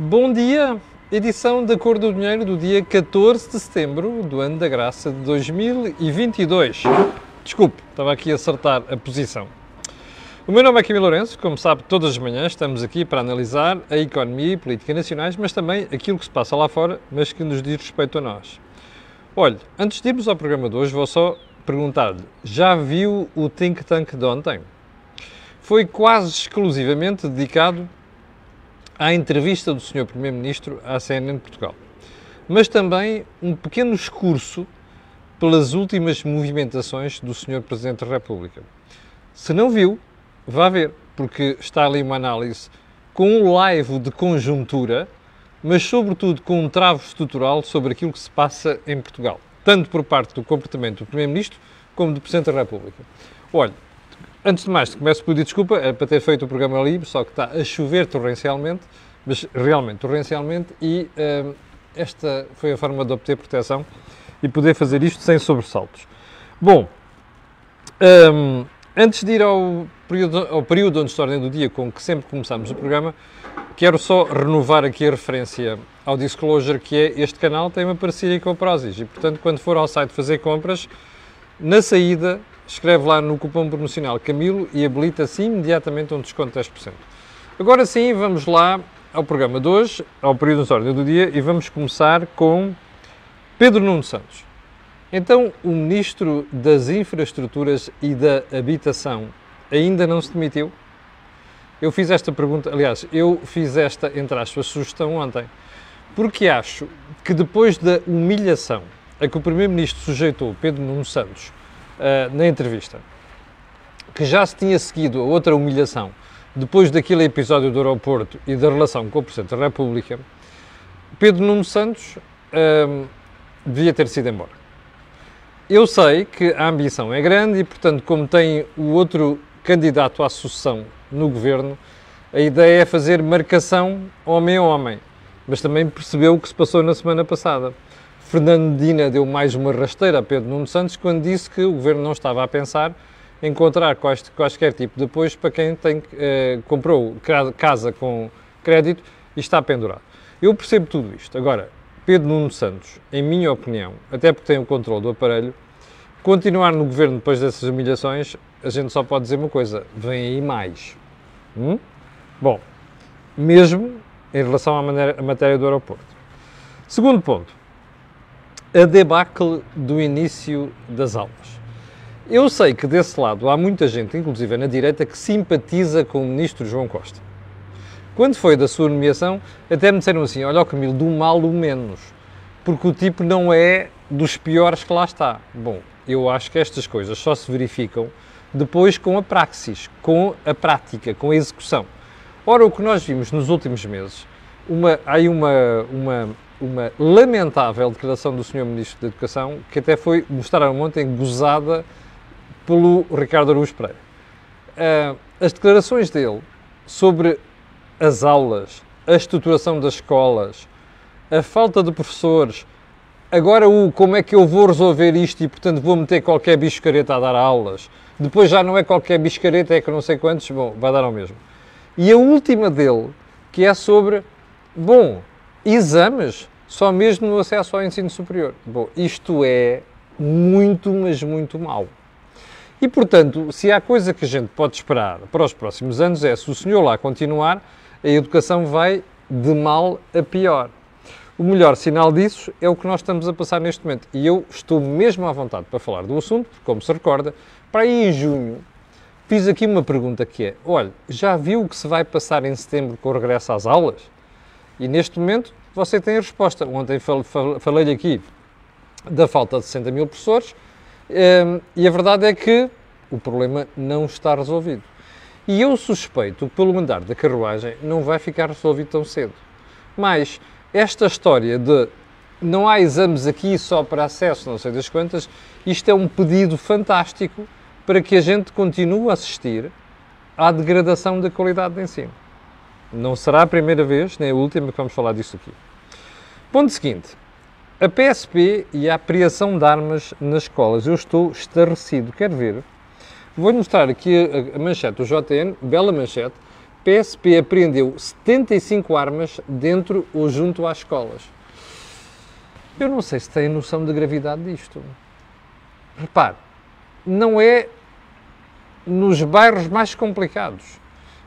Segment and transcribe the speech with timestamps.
[0.00, 4.68] Bom dia, edição da Cor do Dinheiro do dia 14 de setembro do ano da
[4.68, 6.84] graça de 2022.
[7.42, 9.48] Desculpe, estava aqui a acertar a posição.
[10.46, 13.78] O meu nome é Camilo Lourenço, como sabe, todas as manhãs estamos aqui para analisar
[13.90, 17.42] a economia e política nacionais, mas também aquilo que se passa lá fora, mas que
[17.42, 18.60] nos diz respeito a nós.
[19.34, 21.36] Olhe, antes de irmos ao programa de hoje, vou só
[21.66, 24.60] perguntar-lhe: já viu o Think Tank de ontem?
[25.60, 27.88] Foi quase exclusivamente dedicado
[28.98, 30.04] à entrevista do Sr.
[30.04, 31.74] Primeiro-Ministro à CNN Portugal,
[32.48, 34.66] mas também um pequeno escurso
[35.38, 37.62] pelas últimas movimentações do Sr.
[37.62, 38.62] Presidente da República.
[39.32, 40.00] Se não viu,
[40.46, 42.68] vá ver, porque está ali uma análise
[43.14, 45.08] com um live de conjuntura,
[45.62, 50.02] mas sobretudo com um travo estrutural sobre aquilo que se passa em Portugal, tanto por
[50.02, 51.58] parte do comportamento do Primeiro-Ministro
[51.94, 53.02] como do Presidente da República.
[53.52, 53.74] Olha,
[54.48, 57.22] antes de mais, começo por pedir desculpa é para ter feito o programa livre, só
[57.22, 58.80] que está a chover torrencialmente,
[59.26, 61.06] mas realmente torrencialmente, e
[61.44, 61.54] hum,
[61.94, 63.84] esta foi a forma de obter proteção
[64.42, 66.08] e poder fazer isto sem sobressaltos.
[66.58, 66.88] Bom,
[68.00, 68.64] hum,
[68.96, 72.02] antes de ir ao período, ao período onde está a ordem do dia, com que
[72.02, 73.14] sempre começamos o programa,
[73.76, 78.40] quero só renovar aqui a referência ao Disclosure, que é este canal tem uma parceria
[78.40, 80.88] com a Prozis, e portanto, quando for ao site fazer compras,
[81.60, 86.92] na saída, escreve lá no cupom promocional Camilo e habilita-se imediatamente um desconto de 10%.
[87.58, 88.78] Agora sim, vamos lá
[89.12, 92.74] ao programa de hoje, ao período de ordem do dia, e vamos começar com
[93.58, 94.44] Pedro Nuno Santos.
[95.10, 99.28] Então, o Ministro das Infraestruturas e da Habitação
[99.72, 100.70] ainda não se demitiu?
[101.80, 105.48] Eu fiz esta pergunta, aliás, eu fiz esta, entre aspas, sugestão ontem,
[106.14, 106.86] porque acho
[107.24, 108.82] que depois da humilhação
[109.18, 111.52] a que o Primeiro-Ministro sujeitou Pedro Nuno Santos
[111.98, 112.98] uh, na entrevista,
[114.14, 116.12] que já se tinha seguido a outra humilhação
[116.54, 120.18] depois daquele episódio do aeroporto e da relação com o Presidente da República,
[121.18, 123.06] Pedro Nuno Santos uh,
[123.64, 124.50] devia ter sido embora.
[125.68, 130.28] Eu sei que a ambição é grande e, portanto, como tem o outro candidato à
[130.28, 131.78] sucessão no governo,
[132.32, 134.98] a ideia é fazer marcação homem a homem.
[135.46, 137.72] Mas também percebeu o que se passou na semana passada.
[138.28, 138.78] Fernando
[139.10, 142.44] deu mais uma rasteira a Pedro Nuno Santos quando disse que o governo não estava
[142.44, 142.94] a pensar
[143.42, 147.16] encontrar quaisquer tipo de apoios para quem tem, eh, comprou
[147.56, 148.30] casa com
[148.62, 149.02] crédito
[149.34, 150.02] e está pendurado.
[150.42, 151.38] Eu percebo tudo isto.
[151.38, 151.70] Agora,
[152.04, 155.54] Pedro Nuno Santos, em minha opinião, até porque tem o controle do aparelho,
[156.22, 160.40] continuar no governo depois dessas humilhações, a gente só pode dizer uma coisa: vem aí
[160.42, 160.94] mais.
[161.56, 161.78] Hum?
[162.42, 162.60] Bom,
[163.34, 163.94] mesmo
[164.34, 166.04] em relação à, maneira, à matéria do aeroporto.
[166.86, 167.57] Segundo ponto
[168.74, 171.58] a debacle do início das aulas.
[172.30, 176.26] Eu sei que desse lado há muita gente, inclusive na direita, que simpatiza com o
[176.26, 177.18] ministro João Costa.
[178.14, 179.40] Quando foi da sua nomeação,
[179.70, 182.00] até me disseram assim: olha, Camilo, do mal o menos,
[182.64, 185.40] porque o tipo não é dos piores que lá está.
[185.54, 188.08] Bom, eu acho que estas coisas só se verificam
[188.52, 191.86] depois com a praxis, com a prática, com a execução.
[192.44, 194.26] Ora, o que nós vimos nos últimos meses,
[194.68, 196.28] uma, há aí uma, uma
[196.60, 198.64] uma lamentável declaração do Sr.
[198.64, 201.84] Ministro da Educação, que até foi, mostraram ontem, gozada
[202.66, 203.98] pelo Ricardo Araújo Pereira.
[204.76, 206.40] Uh, as declarações dele
[206.86, 207.38] sobre
[208.00, 210.68] as aulas, a estruturação das escolas,
[211.30, 212.66] a falta de professores,
[213.30, 217.14] agora o como é que eu vou resolver isto e, portanto, vou meter qualquer biscareta
[217.14, 220.74] a dar aulas, depois já não é qualquer biscareta, é que não sei quantos, bom,
[220.78, 221.36] vai dar ao mesmo.
[221.96, 223.10] E a última dele,
[223.52, 224.22] que é sobre,
[224.74, 225.20] bom,
[225.74, 228.54] exames só mesmo no acesso ao ensino superior.
[228.64, 229.82] Bom, isto é
[230.18, 231.88] muito, mas muito mau.
[232.80, 236.36] E, portanto, se há coisa que a gente pode esperar para os próximos anos é,
[236.36, 237.62] se o senhor lá continuar,
[238.04, 240.70] a educação vai de mal a pior.
[241.36, 244.06] O melhor sinal disso é o que nós estamos a passar neste momento.
[244.12, 247.34] E eu estou mesmo à vontade para falar do assunto, porque, como se recorda,
[247.72, 248.58] para aí em junho
[249.28, 252.54] fiz aqui uma pergunta que é: olha, já viu o que se vai passar em
[252.54, 254.10] setembro com o regresso às aulas?
[254.80, 256.66] E neste momento você tem a resposta.
[256.66, 256.98] Ontem
[257.60, 258.20] falei-lhe aqui
[259.08, 260.54] da falta de 60 mil professores
[261.08, 262.68] ehm, e a verdade é que
[263.10, 264.82] o problema não está resolvido.
[265.46, 269.32] E eu suspeito pelo andar da carruagem, não vai ficar resolvido tão cedo.
[269.96, 270.40] Mas
[270.74, 271.88] esta história de
[272.40, 275.28] não há exames aqui só para acesso, não sei das quantas,
[275.66, 277.48] isto é um pedido fantástico
[277.86, 279.72] para que a gente continue a assistir
[280.36, 282.12] à degradação da qualidade de ensino.
[282.92, 285.52] Não será a primeira vez, nem a última, que vamos falar disso aqui.
[286.50, 287.16] Ponto seguinte.
[287.80, 290.86] A PSP e a apreensão de armas nas escolas.
[290.86, 292.12] Eu estou estarrecido.
[292.12, 292.64] Quer ver?
[293.36, 296.34] Vou-lhe mostrar aqui a manchete do JN, bela manchete.
[296.82, 301.22] PSP apreendeu 75 armas dentro ou junto às escolas.
[302.80, 304.82] Eu não sei se têm noção da gravidade disto.
[305.98, 306.36] Repare,
[307.04, 307.68] não é
[308.86, 310.80] nos bairros mais complicados,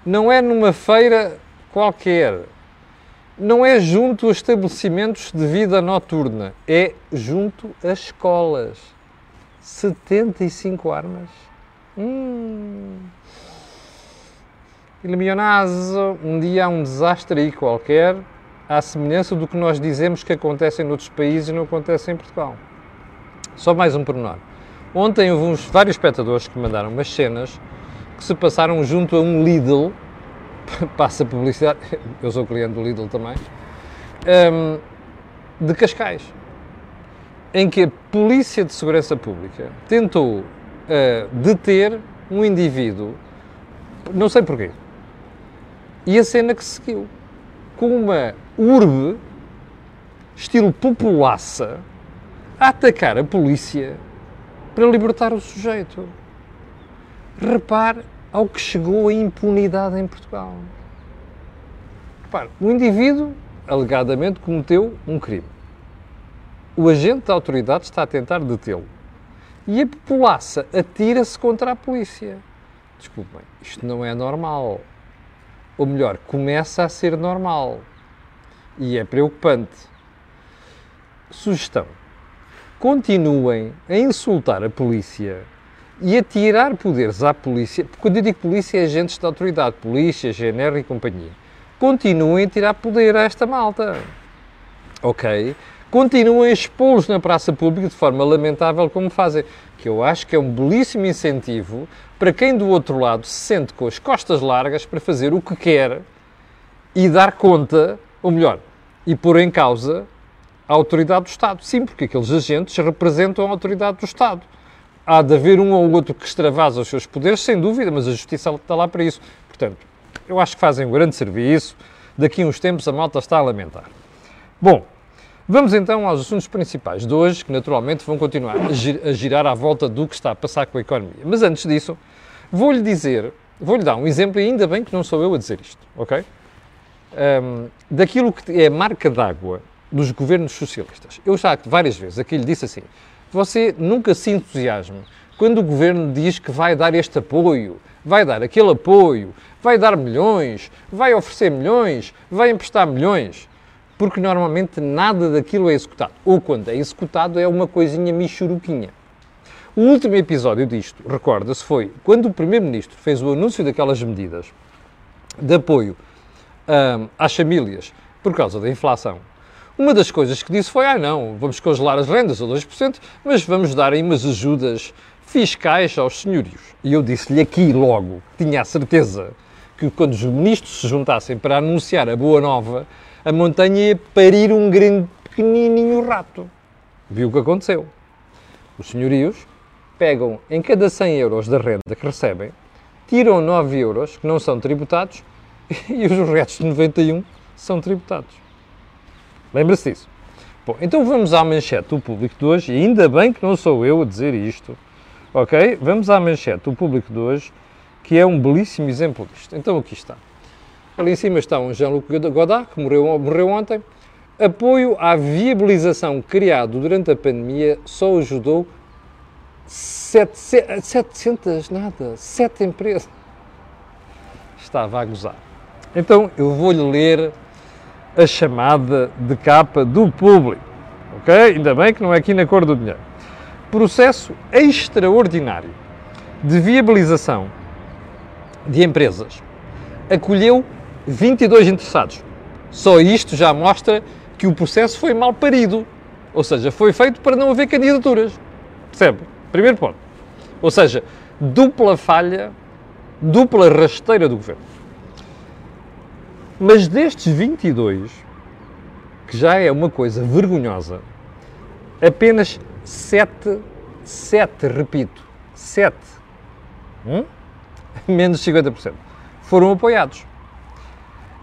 [0.06, 1.38] não é numa feira
[1.72, 2.42] qualquer,
[3.38, 8.78] não é junto a estabelecimentos de vida noturna, é junto a escolas.
[9.62, 11.30] 75 armas.
[11.98, 12.98] Hum.
[15.04, 18.16] Il milionazo, um dia há um desastre aí qualquer,
[18.70, 22.16] à semelhança do que nós dizemos que acontece em outros países e não acontece em
[22.16, 22.56] Portugal.
[23.56, 24.38] Só mais um pormenor.
[24.94, 27.60] Ontem houve uns, vários espectadores que mandaram umas cenas
[28.18, 29.92] que se passaram junto a um Lidl,
[30.98, 31.80] passa publicidade,
[32.22, 33.36] eu sou cliente do Lidl também,
[34.52, 34.80] um,
[35.66, 36.22] de Cascais,
[37.54, 40.44] em que a Polícia de Segurança Pública tentou uh,
[41.32, 43.16] deter um indivíduo,
[44.14, 44.72] não sei porquê,
[46.06, 47.08] e a cena que se seguiu,
[47.78, 49.18] com uma urbe,
[50.36, 51.80] estilo populaça,
[52.60, 53.98] a atacar a polícia
[54.74, 56.08] para libertar o sujeito.
[57.40, 58.02] Repare
[58.32, 60.56] ao que chegou a impunidade em Portugal.
[62.24, 63.34] Repare, o indivíduo
[63.68, 65.48] alegadamente cometeu um crime.
[66.76, 68.86] O agente da autoridade está a tentar detê-lo.
[69.68, 72.38] E a populaça atira-se contra a polícia.
[72.98, 74.80] Desculpem, isto não é normal.
[75.78, 77.80] Ou melhor, começa a ser normal.
[78.78, 79.90] E é preocupante.
[81.30, 81.86] Sugestão:
[82.80, 85.44] continuem a insultar a polícia
[86.02, 90.34] e a tirar poderes à polícia, quando eu digo polícia é agentes da autoridade, polícia,
[90.34, 91.30] GNR e companhia,
[91.80, 93.96] continuem a tirar poder a esta malta,
[95.04, 95.56] ok?
[95.92, 99.44] Continuem a expô-los na praça pública de forma lamentável como fazem,
[99.78, 101.88] que eu acho que é um belíssimo incentivo
[102.18, 105.56] para quem do outro lado se sente com as costas largas para fazer o que
[105.56, 106.02] quer
[106.96, 108.60] e dar conta, ou melhor,
[109.06, 110.06] e pôr em causa
[110.68, 111.64] a autoridade do Estado.
[111.64, 114.42] Sim, porque aqueles agentes representam a autoridade do Estado.
[115.06, 118.12] Há de haver um ou outro que extravasa os seus poderes, sem dúvida, mas a
[118.12, 119.20] justiça está lá para isso.
[119.48, 119.78] Portanto,
[120.28, 121.76] eu acho que fazem um grande serviço.
[122.18, 123.86] Daqui a uns tempos a malta está a lamentar.
[124.62, 124.86] Bom,
[125.48, 129.90] vamos então aos assuntos principais de hoje, que naturalmente vão continuar a girar à volta
[129.90, 131.24] do que está a passar com a economia.
[131.26, 131.98] Mas antes disso,
[132.52, 135.60] vou-lhe dizer, vou-lhe dar um exemplo, e ainda bem que não sou eu a dizer
[135.62, 136.24] isto, ok?
[137.14, 139.62] Um, daquilo que é marca d'água
[139.92, 141.20] dos governos socialistas.
[141.26, 142.82] Eu já várias vezes aqui lhe disse assim:
[143.32, 145.00] você nunca se entusiasme
[145.38, 149.98] quando o governo diz que vai dar este apoio, vai dar aquele apoio, vai dar
[149.98, 153.50] milhões, vai oferecer milhões, vai emprestar milhões,
[153.98, 156.14] porque normalmente nada daquilo é executado.
[156.24, 158.90] Ou quando é executado é uma coisinha michuruquinha.
[159.76, 164.54] O último episódio disto, recorda-se, foi quando o Primeiro-Ministro fez o anúncio daquelas medidas
[165.42, 165.96] de apoio
[166.68, 169.31] hum, às famílias por causa da inflação
[169.82, 173.44] uma das coisas que disse foi: ah, não, vamos congelar as rendas a 2%, mas
[173.44, 174.94] vamos dar aí umas ajudas
[175.26, 176.62] fiscais aos senhorios.
[176.84, 179.32] E eu disse-lhe aqui logo, tinha a certeza
[179.80, 182.86] que quando os ministros se juntassem para anunciar a boa nova,
[183.26, 186.48] a montanha ia parir um grande pequenininho rato.
[187.10, 187.88] Viu o que aconteceu?
[188.78, 189.48] Os senhorios
[189.98, 192.52] pegam em cada 100 euros da renda que recebem,
[193.08, 195.24] tiram 9 euros que não são tributados
[195.90, 197.24] e os restos de 91
[197.56, 198.51] são tributados.
[199.54, 200.10] Lembra-se disso?
[200.66, 203.86] Bom, então vamos à manchete do público de hoje, e ainda bem que não sou
[203.86, 204.78] eu a dizer isto,
[205.34, 205.78] ok?
[205.82, 207.52] Vamos à manchete do público de hoje,
[208.04, 209.56] que é um belíssimo exemplo disto.
[209.56, 210.16] Então aqui está.
[210.98, 213.84] Ali em cima está um Jean-Luc Godard, que morreu, morreu ontem.
[214.40, 218.68] Apoio à viabilização criado durante a pandemia só ajudou
[219.68, 223.10] 700, 700 nada, 7 empresas.
[224.60, 225.36] Estava a gozar.
[225.96, 227.32] Então eu vou-lhe ler
[228.16, 230.62] a chamada de capa do público.
[231.18, 231.34] Ok?
[231.34, 233.00] Ainda bem que não é aqui na cor do dinheiro.
[233.70, 235.70] Processo extraordinário
[236.44, 237.48] de viabilização
[238.68, 239.42] de empresas
[240.10, 240.64] acolheu
[241.08, 242.24] 22 interessados.
[242.70, 244.04] Só isto já mostra
[244.38, 245.86] que o processo foi mal parido.
[246.34, 248.38] Ou seja, foi feito para não haver candidaturas.
[248.90, 249.20] Percebe?
[249.52, 249.96] Primeiro ponto.
[250.62, 251.04] Ou seja,
[251.40, 252.52] dupla falha,
[253.22, 254.62] dupla rasteira do governo.
[256.64, 258.12] Mas destes 22,
[259.26, 261.00] que já é uma coisa vergonhosa,
[262.00, 263.58] apenas 7,
[264.04, 265.24] 7, repito,
[265.56, 265.98] 7,
[267.04, 267.26] hum?
[268.08, 268.94] menos de 50%,
[269.42, 270.24] foram apoiados.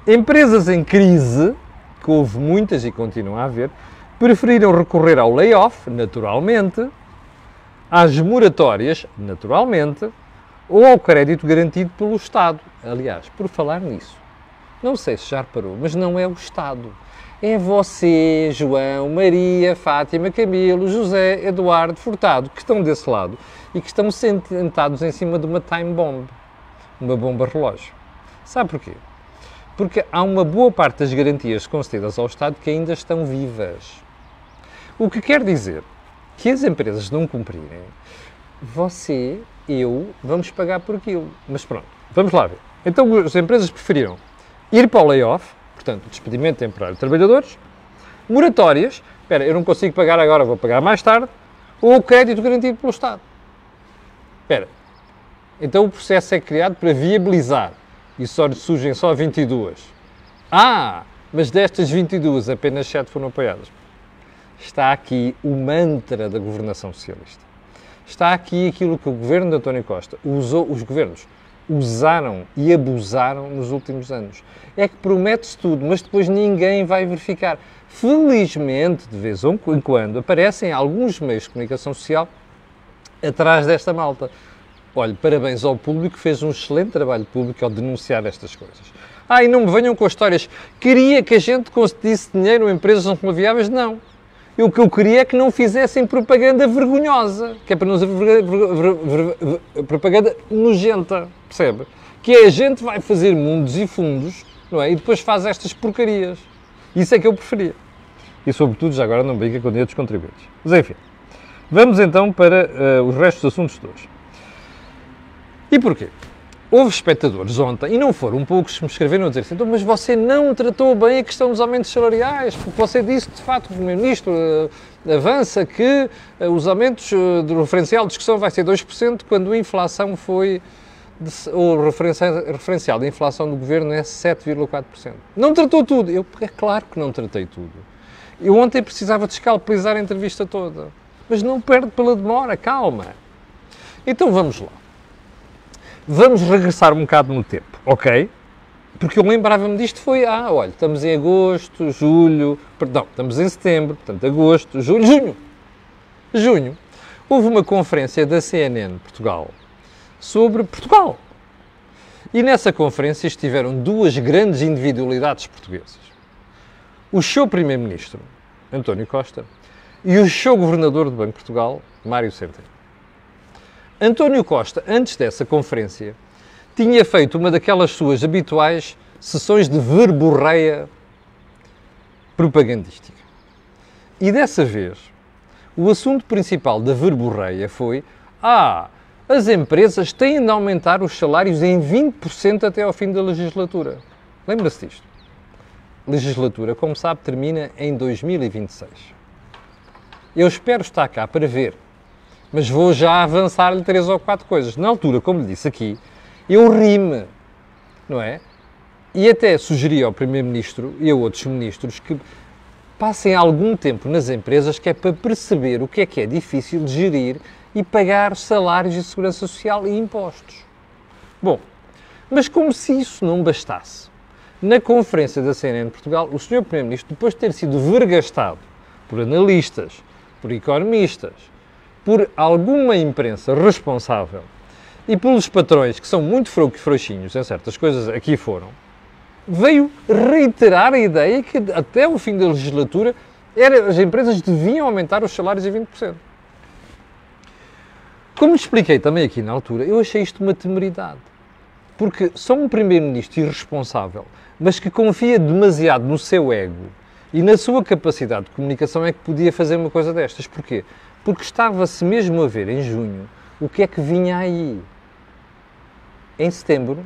[0.06, 1.52] Empresas em crise,
[2.00, 3.70] que houve muitas e continua a haver,
[4.20, 6.88] preferiram recorrer ao layoff, naturalmente,
[7.90, 10.08] às moratórias, naturalmente,
[10.68, 14.16] ou ao crédito garantido pelo Estado, aliás, por falar nisso,
[14.82, 16.94] não sei se já reparou, mas não é o Estado.
[17.42, 23.38] É você, João, Maria, Fátima, Camilo, José, Eduardo, Furtado, que estão desse lado
[23.74, 26.28] e que estão sentados em cima de uma time bomb,
[27.00, 27.92] uma bomba relógio.
[28.44, 28.92] Sabe porquê?
[29.76, 34.02] Porque há uma boa parte das garantias concedidas ao Estado que ainda estão vivas.
[34.98, 35.82] O que quer dizer
[36.36, 37.82] que as empresas não cumprirem,
[38.60, 41.28] você, eu, vamos pagar por aquilo.
[41.48, 42.58] Mas pronto, vamos lá ver.
[42.84, 44.16] Então as empresas preferiram
[44.70, 45.44] ir para o layoff,
[45.74, 47.58] portanto, despedimento temporário de trabalhadores,
[48.28, 51.28] moratórias, espera, eu não consigo pagar agora, vou pagar mais tarde,
[51.80, 53.20] ou crédito garantido pelo Estado.
[54.42, 54.68] Espera,
[55.60, 57.72] então o processo é criado para viabilizar
[58.18, 59.78] e só surgem só 22.
[60.50, 63.70] Ah, mas destas 22 apenas 7 foram apoiadas.
[64.58, 67.46] Está aqui o mantra da governação socialista.
[68.06, 71.26] Está aqui aquilo que o governo de António Costa usou, os governos
[71.68, 74.42] usaram e abusaram nos últimos anos.
[74.76, 77.58] É que promete-se tudo, mas depois ninguém vai verificar.
[77.88, 82.28] Felizmente, de vez em quando, aparecem alguns meios de comunicação social
[83.22, 84.30] atrás desta malta.
[84.94, 88.92] Olha, parabéns ao público fez um excelente trabalho público ao denunciar estas coisas.
[89.28, 90.48] Ah, e não me venham com histórias.
[90.80, 93.68] Queria que a gente conseguisse dinheiro em empresas não confiáveis?
[93.68, 94.00] Não.
[94.58, 98.08] O que eu queria é que não fizessem propaganda vergonhosa, que é para não dizer
[99.86, 101.86] propaganda nojenta, percebe?
[102.20, 104.90] Que é a gente vai fazer mundos e fundos, não é?
[104.90, 106.40] E depois faz estas porcarias.
[106.94, 107.72] Isso é que eu preferia.
[108.44, 110.42] E sobretudo, já agora não brinca com dinheiro dos contribuintes.
[110.64, 110.94] Mas enfim,
[111.70, 112.68] vamos então para
[113.00, 114.08] uh, os restos dos assuntos de hoje.
[115.70, 116.08] E porquê?
[116.70, 119.80] Houve espectadores ontem, e não foram poucos que me escreveram a dizer assim, então, mas
[119.80, 123.72] você não tratou bem a questão dos aumentos salariais, porque você disse, de facto, o
[123.72, 124.70] Primeiro-Ministro uh,
[125.10, 129.56] avança que uh, os aumentos uh, do referencial de discussão vai ser 2%, quando a
[129.56, 130.60] inflação foi,
[131.18, 135.12] de, o referencial, referencial da inflação do Governo é 7,4%.
[135.34, 136.10] Não tratou tudo.
[136.10, 137.72] Eu, é claro que não tratei tudo.
[138.38, 140.88] Eu ontem precisava descalpelizar a entrevista toda.
[141.30, 143.06] Mas não perde pela demora, calma.
[144.06, 144.77] Então vamos lá.
[146.10, 148.30] Vamos regressar um bocado no tempo, ok?
[148.98, 153.94] Porque eu lembrava-me disto foi, ah, olha, estamos em agosto, julho, perdão, estamos em setembro,
[153.94, 155.36] portanto, agosto, julho, junho.
[156.32, 156.78] Junho.
[157.28, 159.50] Houve uma conferência da CNN Portugal
[160.18, 161.18] sobre Portugal.
[162.32, 165.98] E nessa conferência estiveram duas grandes individualidades portuguesas.
[167.12, 168.18] O seu primeiro-ministro,
[168.72, 169.44] António Costa,
[170.02, 172.77] e o seu governador do Banco de Portugal, Mário Centeno.
[174.00, 176.14] António Costa, antes dessa conferência,
[176.76, 180.88] tinha feito uma daquelas suas habituais sessões de verborreia
[182.36, 183.18] propagandística.
[184.20, 184.98] E dessa vez,
[185.76, 188.04] o assunto principal da verborreia foi:
[188.40, 188.88] ah,
[189.28, 193.98] as empresas têm de aumentar os salários em 20% até ao fim da legislatura.
[194.46, 195.02] Lembra-se disto?
[196.06, 198.90] Legislatura, como sabe, termina em 2026.
[200.36, 201.74] Eu espero estar cá para ver
[202.52, 204.76] mas vou já avançar-lhe três ou quatro coisas.
[204.76, 205.98] Na altura, como lhe disse aqui,
[206.48, 207.24] eu ri-me,
[208.08, 208.40] não é?
[209.14, 212.18] E até sugeri ao Primeiro-Ministro e a outros ministros que
[212.98, 216.84] passem algum tempo nas empresas que é para perceber o que é que é difícil
[216.84, 217.36] de gerir
[217.74, 220.64] e pagar salários de segurança social e impostos.
[221.40, 221.60] Bom,
[222.30, 224.08] mas como se isso não bastasse,
[224.60, 226.62] na conferência da CNN Portugal, o Sr.
[226.62, 228.58] Primeiro-Ministro, depois de ter sido vergastado
[229.08, 230.02] por analistas,
[230.42, 231.32] por economistas,
[232.04, 234.42] por alguma imprensa responsável
[235.06, 238.68] e pelos patrões que são muito frouxinhos em certas coisas, aqui foram,
[239.46, 243.14] veio reiterar a ideia que até o fim da legislatura
[243.56, 246.14] era, as empresas deviam aumentar os salários em 20%.
[248.38, 251.18] Como expliquei também aqui na altura, eu achei isto uma temeridade.
[251.96, 254.24] Porque só um primeiro-ministro irresponsável,
[254.60, 256.86] mas que confia demasiado no seu ego
[257.32, 260.46] e na sua capacidade de comunicação é que podia fazer uma coisa destas.
[260.46, 260.84] Porquê?
[261.28, 263.28] Porque estava-se mesmo a ver em junho
[263.60, 264.80] o que é que vinha aí.
[266.38, 267.04] Em setembro,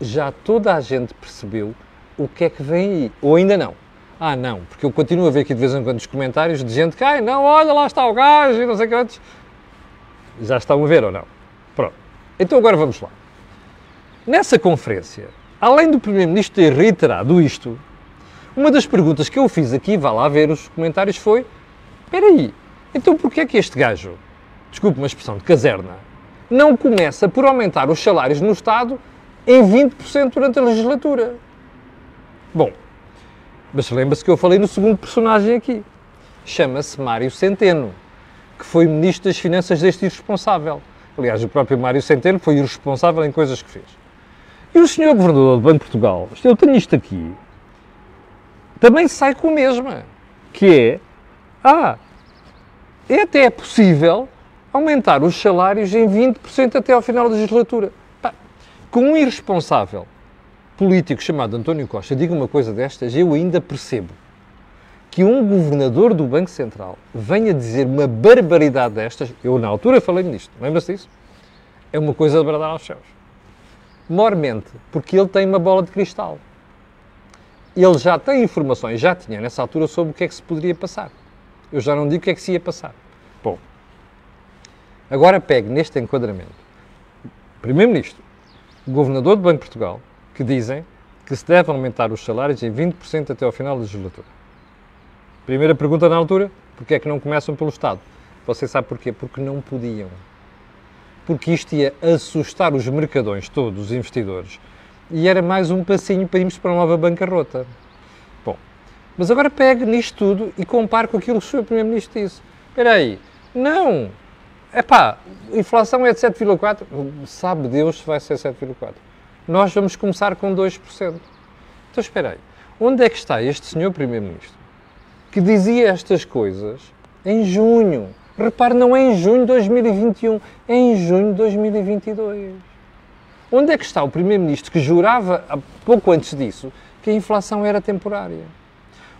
[0.00, 1.72] já toda a gente percebeu
[2.18, 3.12] o que é que vem aí.
[3.22, 3.74] Ou ainda não.
[4.18, 6.72] Ah, não, porque eu continuo a ver aqui de vez em quando os comentários de
[6.72, 9.20] gente que, ai, não, olha, lá está o gajo e não sei quantos.
[10.42, 11.24] Já estão a ver ou não?
[11.76, 11.94] Pronto.
[12.40, 13.10] Então agora vamos lá.
[14.26, 15.28] Nessa conferência,
[15.60, 17.78] além do Primeiro-Ministro ter reiterado isto,
[18.56, 21.46] uma das perguntas que eu fiz aqui, vá lá ver os comentários, foi:
[22.06, 22.52] espera aí,
[22.96, 24.12] então porquê é que este gajo,
[24.70, 25.96] desculpe uma expressão de caserna,
[26.50, 28.98] não começa por aumentar os salários no Estado
[29.46, 31.36] em 20% durante a legislatura?
[32.54, 32.72] Bom,
[33.72, 35.84] mas lembra-se que eu falei no segundo personagem aqui.
[36.44, 37.92] Chama-se Mário Centeno,
[38.58, 40.80] que foi Ministro das Finanças deste irresponsável.
[41.18, 43.84] Aliás, o próprio Mário Centeno foi irresponsável em coisas que fez.
[44.74, 47.34] E o senhor Governador do Banco de Portugal, eu tenho isto aqui,
[48.78, 50.04] também sai com a mesma,
[50.52, 51.00] que é,
[51.64, 51.96] ah,
[53.08, 54.28] é até possível
[54.72, 57.92] aumentar os salários em 20% até ao final da legislatura.
[58.20, 58.34] Pá,
[58.90, 60.06] com um irresponsável
[60.76, 64.12] político chamado António Costa diga uma coisa destas, eu ainda percebo
[65.10, 70.22] que um governador do Banco Central venha dizer uma barbaridade destas, eu na altura falei
[70.22, 71.08] nisto, lembra-se disso?
[71.92, 73.00] É uma coisa de bradar aos céus.
[74.08, 76.38] Mormente, porque ele tem uma bola de cristal.
[77.74, 80.74] Ele já tem informações, já tinha nessa altura sobre o que é que se poderia
[80.74, 81.10] passar.
[81.76, 82.94] Eu já não digo o que é que se ia passar.
[83.44, 83.58] Bom,
[85.10, 86.48] agora pegue neste enquadramento.
[87.60, 88.22] Primeiro-Ministro,
[88.88, 90.00] Governador do Banco de Portugal,
[90.34, 90.86] que dizem
[91.26, 94.26] que se deve aumentar os salários em 20% até ao final da legislatura.
[95.44, 98.00] Primeira pergunta na altura, porque é que não começam pelo Estado?
[98.46, 99.12] Você sabe porquê?
[99.12, 100.08] Porque não podiam.
[101.26, 104.58] Porque isto ia assustar os mercadões todos, os investidores,
[105.10, 107.66] e era mais um passinho para irmos para uma nova bancarrota.
[109.16, 111.64] Mas agora pegue nisto tudo e compare com aquilo que o Sr.
[111.64, 112.42] Primeiro-Ministro disse.
[112.68, 113.18] Espera aí,
[113.54, 114.10] não,
[114.72, 115.18] é pá,
[115.52, 116.84] inflação é de 7,4,
[117.26, 118.94] sabe Deus se vai ser 7,4
[119.46, 120.80] nós vamos começar com 2%.
[121.00, 122.38] Então espera aí,
[122.80, 124.56] onde é que está este senhor Primeiro-Ministro
[125.30, 126.80] que dizia estas coisas
[127.24, 128.08] em junho?
[128.36, 132.54] Repare, não é em junho de 2021, é em junho de 2022.
[133.50, 135.44] Onde é que está o Primeiro-Ministro que jurava,
[135.84, 138.44] pouco antes disso, que a inflação era temporária?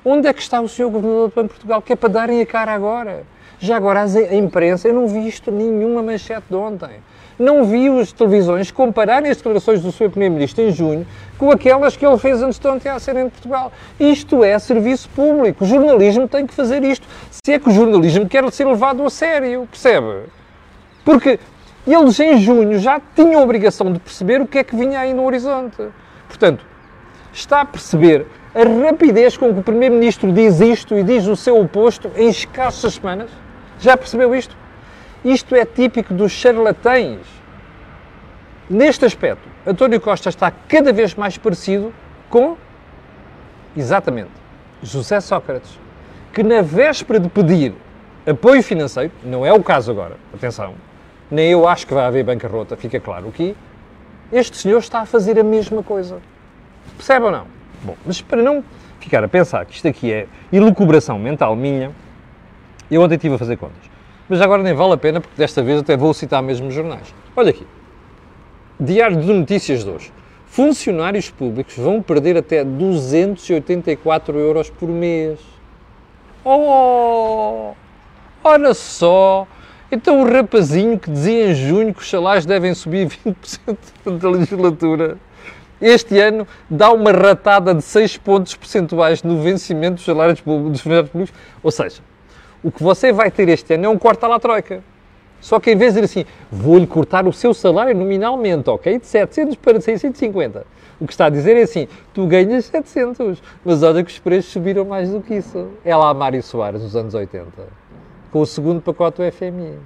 [0.09, 2.41] Onde é que está o senhor Governador do Banco de Portugal, que é para darem
[2.41, 3.25] a cara agora?
[3.59, 7.03] Já agora a imprensa, eu não vi isto nenhuma manchete de ontem
[7.39, 10.11] não vi as televisões compararem as declarações do Sr.
[10.11, 13.71] Primeiro-Ministro em junho com aquelas que ele fez antes de ontem a ser em Portugal.
[14.01, 15.65] Isto é serviço público.
[15.65, 17.07] O jornalismo tem que fazer isto.
[17.31, 20.25] Se é que o jornalismo quer ser levado a sério, percebe?
[21.05, 21.39] Porque
[21.87, 25.13] eles em junho já tinham a obrigação de perceber o que é que vinha aí
[25.13, 25.77] no horizonte.
[26.27, 26.65] Portanto,
[27.33, 31.61] está a perceber a rapidez com que o Primeiro-Ministro diz isto e diz o seu
[31.61, 33.29] oposto em escassas semanas?
[33.79, 34.57] Já percebeu isto?
[35.23, 37.21] Isto é típico dos charlatães.
[38.71, 41.93] Neste aspecto, António Costa está cada vez mais parecido
[42.31, 42.57] com,
[43.77, 44.31] exatamente,
[44.83, 45.79] José Sócrates,
[46.33, 47.75] que na véspera de pedir
[48.27, 50.75] apoio financeiro, não é o caso agora, atenção,
[51.31, 53.55] nem eu acho que vai haver bancarrota, fica claro aqui,
[54.33, 56.21] este senhor está a fazer a mesma coisa.
[56.97, 57.56] Percebe ou não?
[57.87, 58.65] Bom, mas para não
[58.99, 61.93] ficar a pensar que isto aqui é ilucubração mental minha,
[62.91, 63.79] eu ontem estive a fazer contas.
[64.29, 67.15] Mas agora nem vale a pena, porque desta vez até vou citar mesmo jornais.
[67.37, 67.65] Olha aqui.
[68.81, 70.13] Diário de Notícias de hoje.
[70.47, 75.39] Funcionários públicos vão perder até 284 euros por mês.
[76.45, 77.73] Oh!
[78.43, 79.47] Olha só!
[79.93, 83.77] Então o rapazinho que dizia em junho que os salários devem subir 20%
[84.19, 85.19] da legislatura,
[85.87, 91.11] este ano dá uma ratada de 6 pontos percentuais no vencimento dos salários dos funcionários
[91.11, 91.35] públicos.
[91.63, 92.03] Ou seja,
[92.63, 94.83] o que você vai ter este ano é um corte à la troika.
[95.41, 99.07] Só que em vez de dizer assim, vou-lhe cortar o seu salário nominalmente, ok, de
[99.07, 100.67] 700 para 650.
[100.99, 104.51] O que está a dizer é assim, tu ganhas 700, mas olha que os preços
[104.51, 105.69] subiram mais do que isso.
[105.85, 107.47] É lá a Mário Soares, nos anos 80,
[108.33, 109.79] com o segundo pacote do FMI.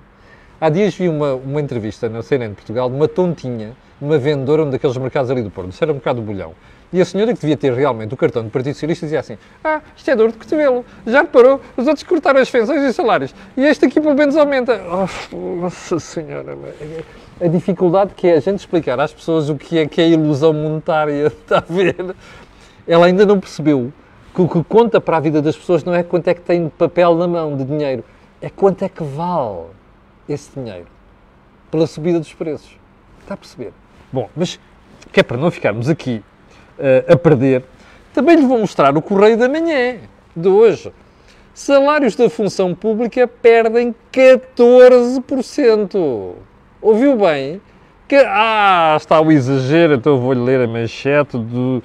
[0.58, 4.64] Há dias vi uma, uma entrevista na CNN de Portugal de uma tontinha, uma vendedora
[4.64, 6.54] um daqueles mercados ali do Porto, isso era um bocado bolhão.
[6.92, 9.80] E a senhora que devia ter realmente o cartão do Partido Socialista dizia assim: Ah,
[9.96, 11.60] isto é dor de cotovelo, já reparou?
[11.76, 13.32] Os outros cortaram as pensões e os salários.
[13.56, 14.80] E este aqui pelo menos aumenta.
[15.32, 16.58] Oh, nossa Senhora,
[17.40, 20.52] a dificuldade que é a gente explicar às pessoas o que é que é ilusão
[20.52, 22.16] monetária, está a ver?
[22.88, 23.92] Ela ainda não percebeu
[24.34, 26.64] que o que conta para a vida das pessoas não é quanto é que tem
[26.64, 28.04] de papel na mão, de dinheiro,
[28.40, 29.66] é quanto é que vale
[30.28, 30.86] esse dinheiro
[31.70, 32.76] pela subida dos preços.
[33.20, 33.72] Está a perceber?
[34.12, 34.58] Bom, mas
[35.12, 36.22] que é para não ficarmos aqui
[36.78, 37.62] uh, a perder,
[38.12, 39.96] também lhe vou mostrar o Correio da Manhã
[40.34, 40.90] de hoje.
[41.54, 46.34] Salários da função pública perdem 14%.
[46.80, 47.60] Ouviu bem?
[48.08, 51.80] Que, ah, está o exagero, então vou-lhe ler a manchete do.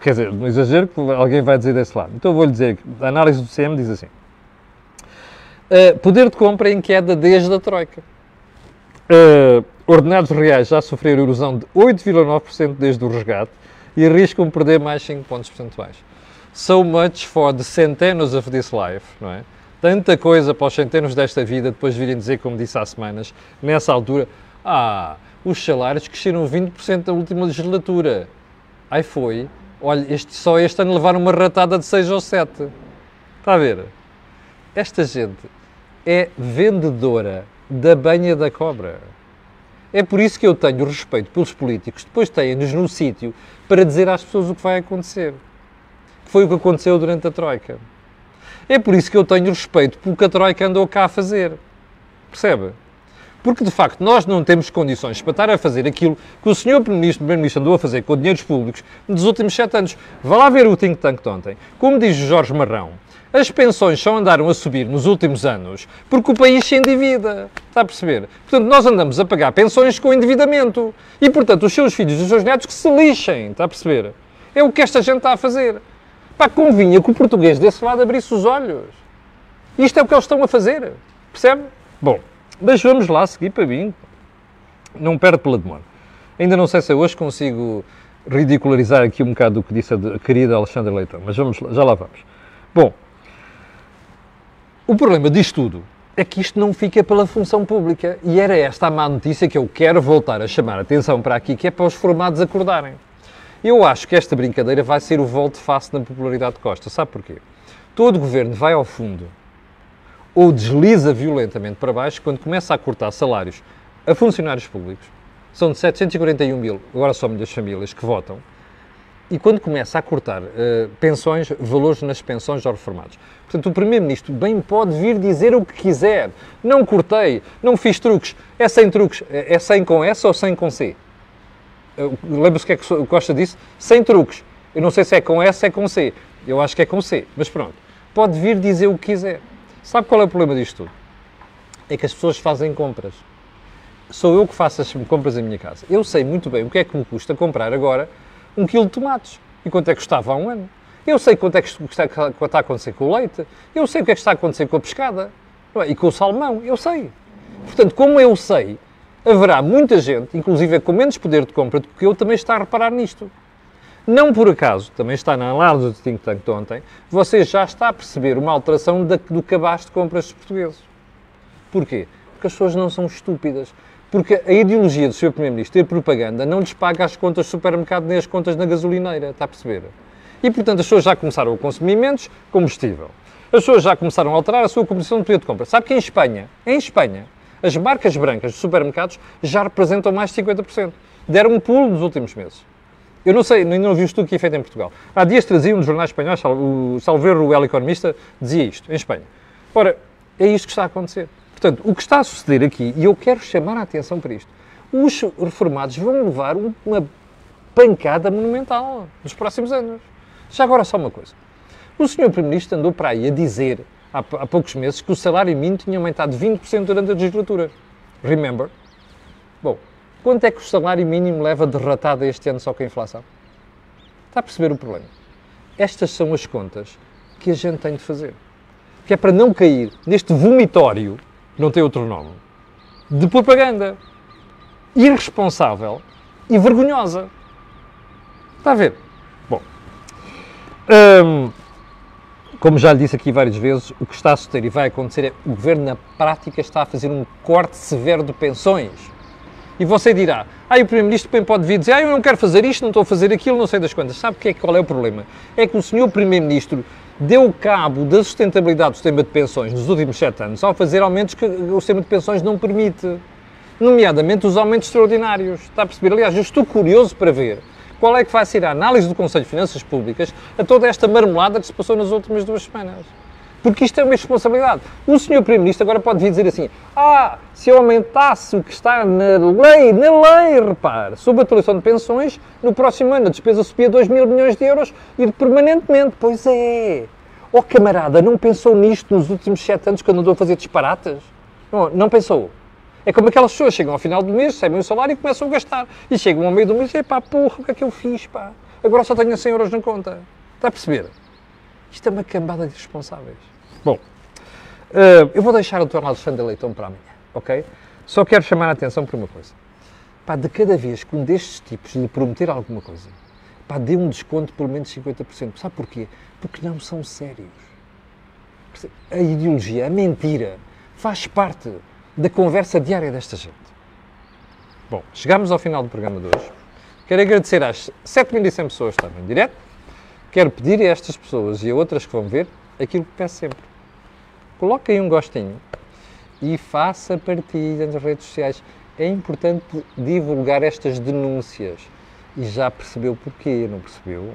[0.00, 2.12] Quer dizer, no exagero que alguém vai dizer desse lado.
[2.14, 7.14] Então vou-lhe dizer a análise do CM diz assim: uh, poder de compra em queda
[7.14, 8.02] desde a Troika.
[9.10, 13.52] Uh, ordenados reais já sofreram erosão de 8,9% desde o resgate
[13.96, 15.96] e arriscam perder mais 5 pontos percentuais.
[16.52, 19.44] So much for the centenos of this life, não é?
[19.80, 23.92] Tanta coisa para os centenos desta vida, depois virem dizer, como disse há semanas, nessa
[23.92, 24.26] altura,
[24.64, 28.28] ah, os salários cresceram 20% da última legislatura.
[28.90, 29.48] Aí foi,
[29.80, 32.68] olha, este, só este ano levaram uma ratada de 6 ou 7.
[33.38, 33.84] Está a ver?
[34.74, 35.48] Esta gente
[36.04, 38.98] é vendedora da banha da cobra.
[39.96, 43.32] É por isso que eu tenho respeito pelos políticos, depois têm-nos no sítio
[43.66, 45.32] para dizer às pessoas o que vai acontecer.
[46.26, 47.78] Que foi o que aconteceu durante a Troika.
[48.68, 51.52] É por isso que eu tenho respeito pelo que a Troika andou cá a fazer.
[52.30, 52.72] Percebe?
[53.42, 56.82] Porque, de facto, nós não temos condições para estar a fazer aquilo que o Sr.
[56.82, 59.96] Primeiro-Ministro andou a fazer com dinheiros públicos nos últimos sete anos.
[60.22, 61.56] Vá lá ver o think tank de ontem.
[61.78, 62.90] Como diz Jorge Marrão,
[63.32, 67.50] as pensões só andaram a subir nos últimos anos porque o país se endivida.
[67.68, 68.28] Está a perceber?
[68.48, 70.94] Portanto, nós andamos a pagar pensões com endividamento.
[71.20, 73.50] E, portanto, os seus filhos e os seus netos que se lixem.
[73.50, 74.12] Está a perceber?
[74.54, 75.80] É o que esta gente está a fazer.
[76.38, 78.86] Pá, convinha que o português desse lado abrisse os olhos.
[79.78, 80.92] Isto é o que eles estão a fazer.
[81.32, 81.62] Percebe?
[82.00, 82.20] Bom.
[82.60, 83.92] Mas vamos lá seguir para mim.
[84.98, 85.82] Não perde pela demora.
[86.38, 87.84] Ainda não sei se hoje consigo
[88.28, 91.94] ridicularizar aqui um bocado do que disse a querida Alexandra Leitão, mas vamos, já lá
[91.94, 92.18] vamos.
[92.74, 92.92] Bom,
[94.86, 95.82] o problema disto tudo
[96.16, 99.58] é que isto não fica pela função pública e era esta a má notícia que
[99.58, 102.94] eu quero voltar a chamar a atenção para aqui, que é para os formados acordarem.
[103.64, 106.88] Eu acho que esta brincadeira vai ser o volte-face na popularidade de Costa.
[106.88, 107.38] Sabe porquê?
[107.96, 109.26] Todo governo vai ao fundo
[110.32, 113.64] ou desliza violentamente para baixo quando começa a cortar salários
[114.06, 115.06] a funcionários públicos.
[115.52, 118.38] São de 741 mil, agora só das famílias que votam,
[119.30, 123.18] e quando começa a cortar uh, pensões, valores nas pensões aos reformados.
[123.44, 126.30] Portanto, o Primeiro-Ministro bem pode vir dizer o que quiser.
[126.62, 128.36] Não cortei, não fiz truques.
[128.58, 129.22] É sem truques.
[129.30, 130.94] É, é sem com S ou sem com C?
[131.98, 133.56] Uh, Lembra-se o que é que Costa disse?
[133.78, 134.44] Sem truques.
[134.74, 136.12] Eu não sei se é com S ou é com C.
[136.46, 137.74] Eu acho que é com C, mas pronto.
[138.14, 139.40] Pode vir dizer o que quiser.
[139.82, 140.90] Sabe qual é o problema disto tudo?
[141.88, 143.14] É que as pessoas fazem compras.
[144.10, 145.84] Sou eu que faço as compras em minha casa.
[145.90, 148.08] Eu sei muito bem o que é que me custa comprar agora
[148.56, 150.68] um quilo de tomates e quanto é que custava há um ano.
[151.06, 153.46] Eu sei quanto é que está, a acontecer com o leite.
[153.74, 155.30] Eu sei o que é que está a acontecer com a pescada
[155.76, 155.88] é?
[155.88, 156.62] e com o salmão.
[156.64, 157.10] Eu sei.
[157.64, 158.78] Portanto, como eu sei,
[159.24, 162.58] haverá muita gente, inclusive com menos poder de compra do que eu, também está a
[162.58, 163.30] reparar nisto.
[164.06, 167.88] Não por acaso, também está na análise do think tank de ontem, você já está
[167.88, 170.80] a perceber uma alteração da, do cabaz de compras dos portugueses.
[171.72, 172.06] Porquê?
[172.34, 173.74] Porque as pessoas não são estúpidas.
[174.10, 175.32] Porque a ideologia do Sr.
[175.32, 179.30] Primeiro-Ministro ter propaganda não lhes paga as contas do supermercado nem as contas na gasolineira,
[179.30, 179.82] está a perceber?
[180.42, 183.10] E, portanto, as pessoas já começaram a consumir menos combustível.
[183.46, 185.64] As pessoas já começaram a alterar a sua composição de poder de compra.
[185.64, 187.26] Sabe que em Espanha, em Espanha,
[187.62, 190.92] as marcas brancas dos supermercados já representam mais de 50%.
[191.26, 192.64] Deram um pulo nos últimos meses.
[193.24, 194.92] Eu não sei, ainda não vi o estudo que é feito em Portugal.
[195.14, 198.94] Há dias trazia um dos jornais espanhóis, o Salveiro, o El Economista, dizia isto, em
[198.94, 199.24] Espanha.
[199.74, 199.96] Ora,
[200.38, 201.28] é isto que está a acontecer.
[201.56, 204.48] Portanto, o que está a suceder aqui, e eu quero chamar a atenção para isto,
[204.92, 207.06] os reformados vão levar uma
[207.74, 210.00] pancada monumental nos próximos anos.
[210.50, 211.32] Já agora só uma coisa.
[211.98, 213.80] O senhor Primeiro-Ministro andou para aí a dizer,
[214.12, 217.70] há, há poucos meses, que o salário mínimo tinha aumentado 20% durante a legislatura.
[218.22, 218.68] Remember?
[219.62, 219.78] Bom,
[220.26, 223.22] Quanto é que o salário mínimo leva derratada este ano só com a inflação?
[224.26, 225.06] Está a perceber o problema?
[225.78, 226.98] Estas são as contas
[227.38, 228.34] que a gente tem de fazer.
[229.06, 231.16] Que é para não cair neste vomitório,
[231.58, 232.30] não tem outro nome,
[233.10, 233.96] de propaganda
[234.94, 236.00] irresponsável
[236.48, 237.28] e vergonhosa.
[238.58, 238.94] Está a ver?
[239.48, 239.60] Bom,
[241.24, 241.50] hum,
[242.58, 245.26] como já lhe disse aqui várias vezes, o que está a suceder e vai acontecer
[245.26, 249.16] é o governo na prática está a fazer um corte severo de pensões
[249.78, 252.64] e você dirá, ah, o Primeiro-Ministro bem pode vir dizer, ah, eu não quero fazer
[252.64, 254.16] isto, não estou a fazer aquilo, não sei das quantas.
[254.16, 255.26] Sabe que é, qual é o problema?
[255.54, 256.82] É que o senhor Primeiro-Ministro
[257.18, 261.34] deu cabo da sustentabilidade do sistema de pensões nos últimos sete anos ao fazer aumentos
[261.34, 263.16] que o sistema de pensões não permite.
[263.78, 265.60] Nomeadamente os aumentos extraordinários.
[265.62, 266.12] Está a perceber?
[266.12, 267.58] Aliás, eu estou curioso para ver
[268.00, 271.06] qual é que vai ser a análise do Conselho de Finanças Públicas a toda esta
[271.06, 273.04] marmelada que se passou nas últimas duas semanas.
[273.62, 274.82] Porque isto é uma responsabilidade.
[275.06, 279.04] O senhor Primeiro-Ministro agora pode vir dizer assim: ah, se eu aumentasse o que está
[279.04, 283.64] na lei, na lei, repare, sobre a atualização de pensões, no próximo ano a despesa
[283.64, 286.14] subia 2 mil milhões de euros e permanentemente.
[286.18, 287.04] Pois é.
[287.52, 291.22] Oh, camarada, não pensou nisto nos últimos sete anos quando andou a fazer disparatas?
[291.72, 292.50] Não, não pensou.
[293.04, 295.50] É como aquelas pessoas chegam ao final do mês, recebem o salário e começam a
[295.52, 295.86] gastar.
[296.10, 298.26] E chegam ao meio do mês e pá, porra, o que é que eu fiz,
[298.26, 298.50] pá?
[298.82, 300.18] Agora só tenho 100 euros na conta.
[300.56, 301.06] Está a perceber?
[301.90, 303.36] Isto é uma cambada de responsáveis.
[303.84, 306.04] Bom, uh, eu vou deixar o Dr.
[306.04, 307.00] Alexandre Leitão para amanhã,
[307.34, 307.64] ok?
[308.06, 309.52] Só quero chamar a atenção para uma coisa.
[310.24, 313.08] Pá, de cada vez que um destes tipos lhe prometer alguma coisa,
[313.66, 315.56] pá, dê um desconto de pelo menos 50%.
[315.56, 316.08] Sabe porquê?
[316.40, 317.48] Porque não são sérios.
[319.10, 320.58] A ideologia, a mentira,
[320.96, 321.72] faz parte
[322.16, 323.54] da conversa diária desta gente.
[324.90, 326.52] Bom, chegamos ao final do programa de hoje.
[327.06, 329.65] Quero agradecer às 7.100 pessoas que estavam em direto.
[330.36, 332.46] Quero pedir a estas pessoas e a outras que vão ver
[332.78, 333.58] aquilo que peço sempre
[334.58, 335.58] coloque aí um gostinho
[336.42, 338.62] e faça partilha nas redes sociais.
[338.98, 341.80] é importante divulgar estas denúncias.
[342.36, 344.34] E já percebeu porquê, não percebeu?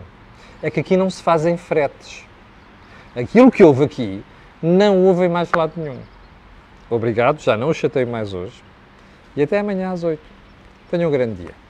[0.64, 2.26] É que aqui não se fazem fretes.
[3.16, 4.24] Aquilo que houve aqui
[4.60, 6.00] não houve em mais lado nenhum.
[6.90, 8.64] Obrigado, já não o chatei mais hoje.
[9.36, 10.20] E até amanhã às 8.
[10.90, 11.61] Tenham um grande dia.